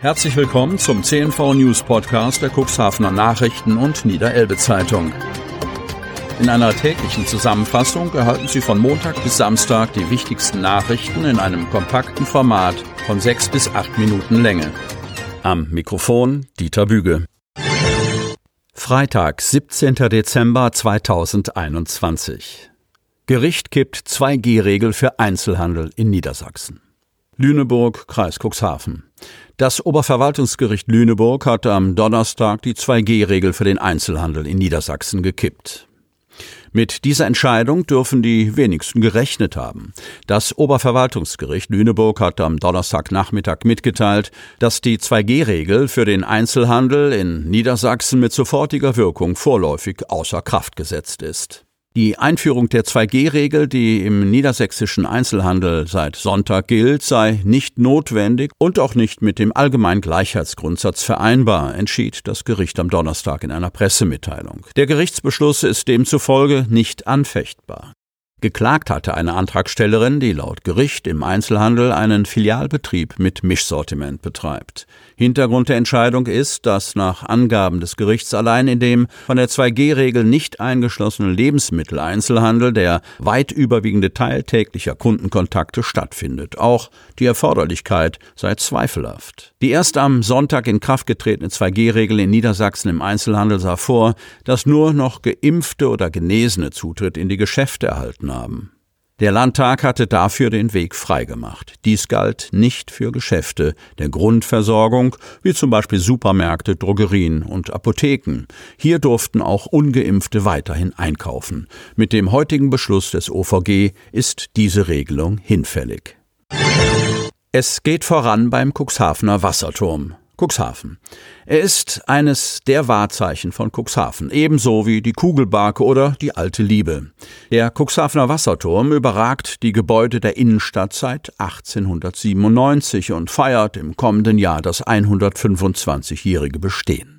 [0.00, 5.12] Herzlich willkommen zum CNV News Podcast der Cuxhavener Nachrichten und Niederelbe Zeitung.
[6.38, 11.68] In einer täglichen Zusammenfassung erhalten Sie von Montag bis Samstag die wichtigsten Nachrichten in einem
[11.70, 12.76] kompakten Format
[13.08, 14.70] von sechs bis acht Minuten Länge.
[15.42, 17.24] Am Mikrofon Dieter Büge.
[18.72, 19.96] Freitag, 17.
[19.96, 22.70] Dezember 2021.
[23.26, 26.82] Gericht kippt 2G-Regel für Einzelhandel in Niedersachsen.
[27.40, 29.04] Lüneburg, Kreis Cuxhaven.
[29.58, 35.86] Das Oberverwaltungsgericht Lüneburg hat am Donnerstag die 2G-Regel für den Einzelhandel in Niedersachsen gekippt.
[36.72, 39.92] Mit dieser Entscheidung dürfen die wenigsten gerechnet haben.
[40.26, 48.18] Das Oberverwaltungsgericht Lüneburg hat am Donnerstagnachmittag mitgeteilt, dass die 2G-Regel für den Einzelhandel in Niedersachsen
[48.18, 51.67] mit sofortiger Wirkung vorläufig außer Kraft gesetzt ist.
[51.98, 58.78] Die Einführung der 2G-Regel, die im niedersächsischen Einzelhandel seit Sonntag gilt, sei nicht notwendig und
[58.78, 64.64] auch nicht mit dem allgemeinen Gleichheitsgrundsatz vereinbar, entschied das Gericht am Donnerstag in einer Pressemitteilung.
[64.76, 67.94] Der Gerichtsbeschluss ist demzufolge nicht anfechtbar.
[68.40, 74.86] Geklagt hatte eine Antragstellerin, die laut Gericht im Einzelhandel einen Filialbetrieb mit Mischsortiment betreibt.
[75.16, 80.22] Hintergrund der Entscheidung ist, dass nach Angaben des Gerichts allein in dem von der 2G-Regel
[80.22, 86.58] nicht eingeschlossenen Lebensmitteleinzelhandel der weit überwiegende Teil täglicher Kundenkontakte stattfindet.
[86.58, 89.52] Auch die Erforderlichkeit sei zweifelhaft.
[89.62, 94.14] Die erst am Sonntag in Kraft getretene 2G-Regel in Niedersachsen im Einzelhandel sah vor,
[94.44, 98.72] dass nur noch Geimpfte oder Genesene Zutritt in die Geschäfte erhalten haben.
[99.20, 101.74] Der Landtag hatte dafür den Weg freigemacht.
[101.84, 108.46] Dies galt nicht für Geschäfte der Grundversorgung, wie zum Beispiel Supermärkte, Drogerien und Apotheken.
[108.76, 111.66] Hier durften auch ungeimpfte weiterhin einkaufen.
[111.96, 116.16] Mit dem heutigen Beschluss des OVG ist diese Regelung hinfällig.
[117.50, 120.14] Es geht voran beim Cuxhavener Wasserturm.
[120.38, 120.98] Cuxhaven.
[121.46, 127.10] Er ist eines der Wahrzeichen von Cuxhaven, ebenso wie die Kugelbarke oder die alte Liebe.
[127.50, 134.62] Der Cuxhavener Wasserturm überragt die Gebäude der Innenstadt seit 1897 und feiert im kommenden Jahr
[134.62, 137.17] das 125-jährige Bestehen.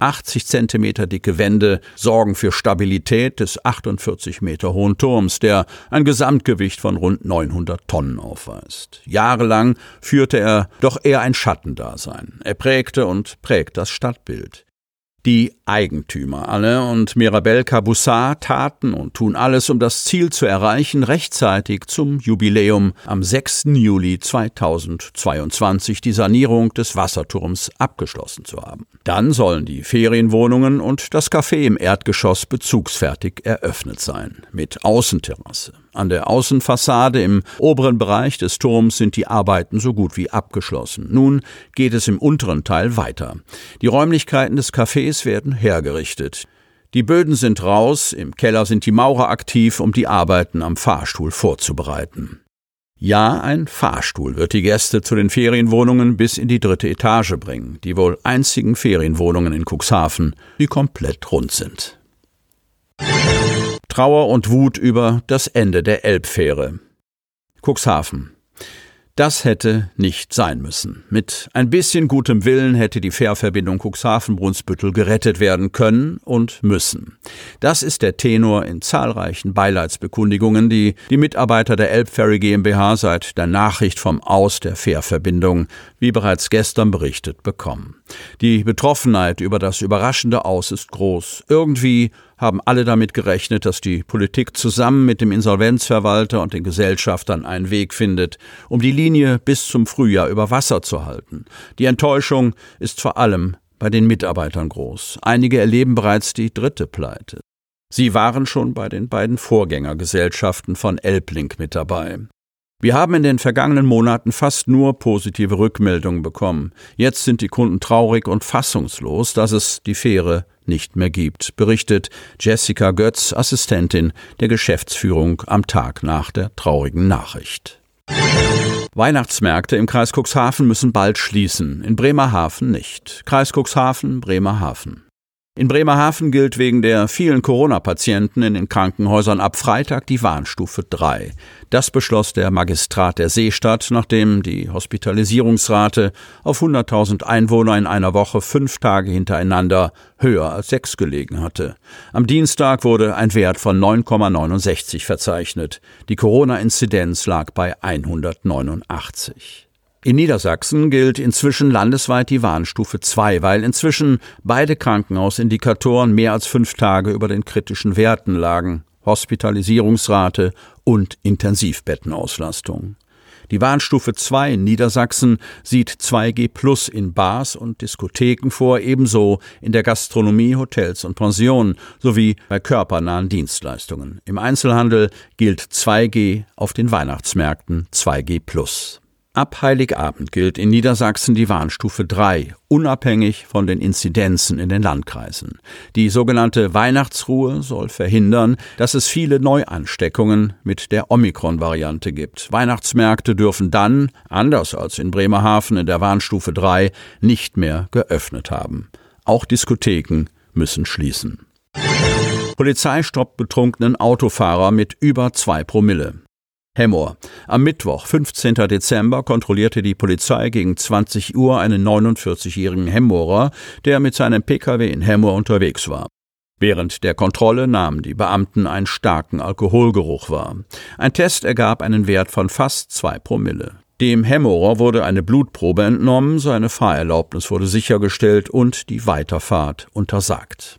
[0.00, 6.80] 80 Zentimeter dicke Wände sorgen für Stabilität des 48 Meter hohen Turms, der ein Gesamtgewicht
[6.80, 9.02] von rund 900 Tonnen aufweist.
[9.04, 12.40] Jahrelang führte er doch eher ein Schattendasein.
[12.44, 14.64] Er prägte und prägt das Stadtbild.
[15.26, 21.04] Die Eigentümer alle und Mirabel Caboussat taten und tun alles, um das Ziel zu erreichen,
[21.04, 23.64] rechtzeitig zum Jubiläum am 6.
[23.74, 28.86] Juli 2022 die Sanierung des Wasserturms abgeschlossen zu haben.
[29.04, 35.74] Dann sollen die Ferienwohnungen und das Café im Erdgeschoss bezugsfertig eröffnet sein, mit Außenterrasse.
[35.92, 41.08] An der Außenfassade im oberen Bereich des Turms sind die Arbeiten so gut wie abgeschlossen.
[41.10, 41.42] Nun
[41.74, 43.36] geht es im unteren Teil weiter.
[43.82, 46.44] Die Räumlichkeiten des Cafés werden hergerichtet.
[46.94, 51.30] Die Böden sind raus, im Keller sind die Maurer aktiv, um die Arbeiten am Fahrstuhl
[51.30, 52.40] vorzubereiten.
[53.02, 57.78] Ja, ein Fahrstuhl wird die Gäste zu den Ferienwohnungen bis in die dritte Etage bringen,
[57.82, 61.98] die wohl einzigen Ferienwohnungen in Cuxhaven, die komplett rund sind.
[63.88, 66.78] Trauer und Wut über das Ende der Elbfähre.
[67.62, 68.36] Cuxhaven.
[69.20, 71.04] Das hätte nicht sein müssen.
[71.10, 77.18] Mit ein bisschen gutem Willen hätte die Fährverbindung Cuxhaven-Brunsbüttel gerettet werden können und müssen.
[77.60, 83.46] Das ist der Tenor in zahlreichen Beileidsbekundigungen, die die Mitarbeiter der Elbferry GmbH seit der
[83.46, 85.66] Nachricht vom Aus der Fährverbindung,
[85.98, 87.96] wie bereits gestern berichtet, bekommen.
[88.40, 91.44] Die Betroffenheit über das überraschende Aus ist groß.
[91.46, 92.10] Irgendwie
[92.40, 97.68] haben alle damit gerechnet, dass die Politik zusammen mit dem Insolvenzverwalter und den Gesellschaftern einen
[97.70, 98.38] Weg findet,
[98.70, 99.09] um die Linie
[99.44, 101.44] bis zum Frühjahr über Wasser zu halten.
[101.78, 105.18] Die Enttäuschung ist vor allem bei den Mitarbeitern groß.
[105.22, 107.40] Einige erleben bereits die dritte Pleite.
[107.92, 112.18] Sie waren schon bei den beiden Vorgängergesellschaften von Elblink mit dabei.
[112.82, 116.72] Wir haben in den vergangenen Monaten fast nur positive Rückmeldungen bekommen.
[116.96, 122.08] Jetzt sind die Kunden traurig und fassungslos, dass es die Fähre nicht mehr gibt, berichtet
[122.40, 127.79] Jessica Götz, Assistentin der Geschäftsführung am Tag nach der traurigen Nachricht.
[128.94, 133.22] Weihnachtsmärkte im Kreis Cuxhaven müssen bald schließen, in Bremerhaven nicht.
[133.24, 135.09] Kreis Cuxhaven, Bremerhaven.
[135.58, 141.32] In Bremerhaven gilt wegen der vielen Corona-Patienten in den Krankenhäusern ab Freitag die Warnstufe 3.
[141.70, 146.12] Das beschloss der Magistrat der Seestadt, nachdem die Hospitalisierungsrate
[146.44, 151.74] auf 100.000 Einwohner in einer Woche fünf Tage hintereinander höher als sechs gelegen hatte.
[152.12, 155.80] Am Dienstag wurde ein Wert von 9,69 verzeichnet.
[156.08, 159.69] Die Corona-Inzidenz lag bei 189.
[160.02, 166.72] In Niedersachsen gilt inzwischen landesweit die Warnstufe 2, weil inzwischen beide Krankenhausindikatoren mehr als fünf
[166.72, 168.84] Tage über den kritischen Werten lagen.
[169.04, 170.52] Hospitalisierungsrate
[170.84, 172.96] und Intensivbettenauslastung.
[173.50, 179.72] Die Warnstufe 2 in Niedersachsen sieht 2G Plus in Bars und Diskotheken vor, ebenso in
[179.72, 184.22] der Gastronomie, Hotels und Pensionen sowie bei körpernahen Dienstleistungen.
[184.24, 189.02] Im Einzelhandel gilt 2G auf den Weihnachtsmärkten 2G Plus.
[189.40, 195.60] Ab Heiligabend gilt in Niedersachsen die Warnstufe 3, unabhängig von den Inzidenzen in den Landkreisen.
[195.96, 202.52] Die sogenannte Weihnachtsruhe soll verhindern, dass es viele Neuansteckungen mit der Omikron-Variante gibt.
[202.52, 206.92] Weihnachtsmärkte dürfen dann, anders als in Bremerhaven in der Warnstufe 3,
[207.22, 208.90] nicht mehr geöffnet haben.
[209.24, 211.46] Auch Diskotheken müssen schließen.
[212.58, 216.20] Polizei stoppt betrunkenen Autofahrer mit über zwei Promille.
[216.80, 217.18] Hemmoor.
[217.46, 218.54] Am Mittwoch, 15.
[218.54, 223.50] Dezember, kontrollierte die Polizei gegen 20 Uhr einen 49-jährigen Hemmoorer,
[223.84, 226.06] der mit seinem Pkw in Hemmoor unterwegs war.
[226.58, 230.56] Während der Kontrolle nahmen die Beamten einen starken Alkoholgeruch wahr.
[230.96, 233.72] Ein Test ergab einen Wert von fast zwei Promille.
[234.00, 240.78] Dem Hemmorer wurde eine Blutprobe entnommen, seine Fahrerlaubnis wurde sichergestellt und die Weiterfahrt untersagt.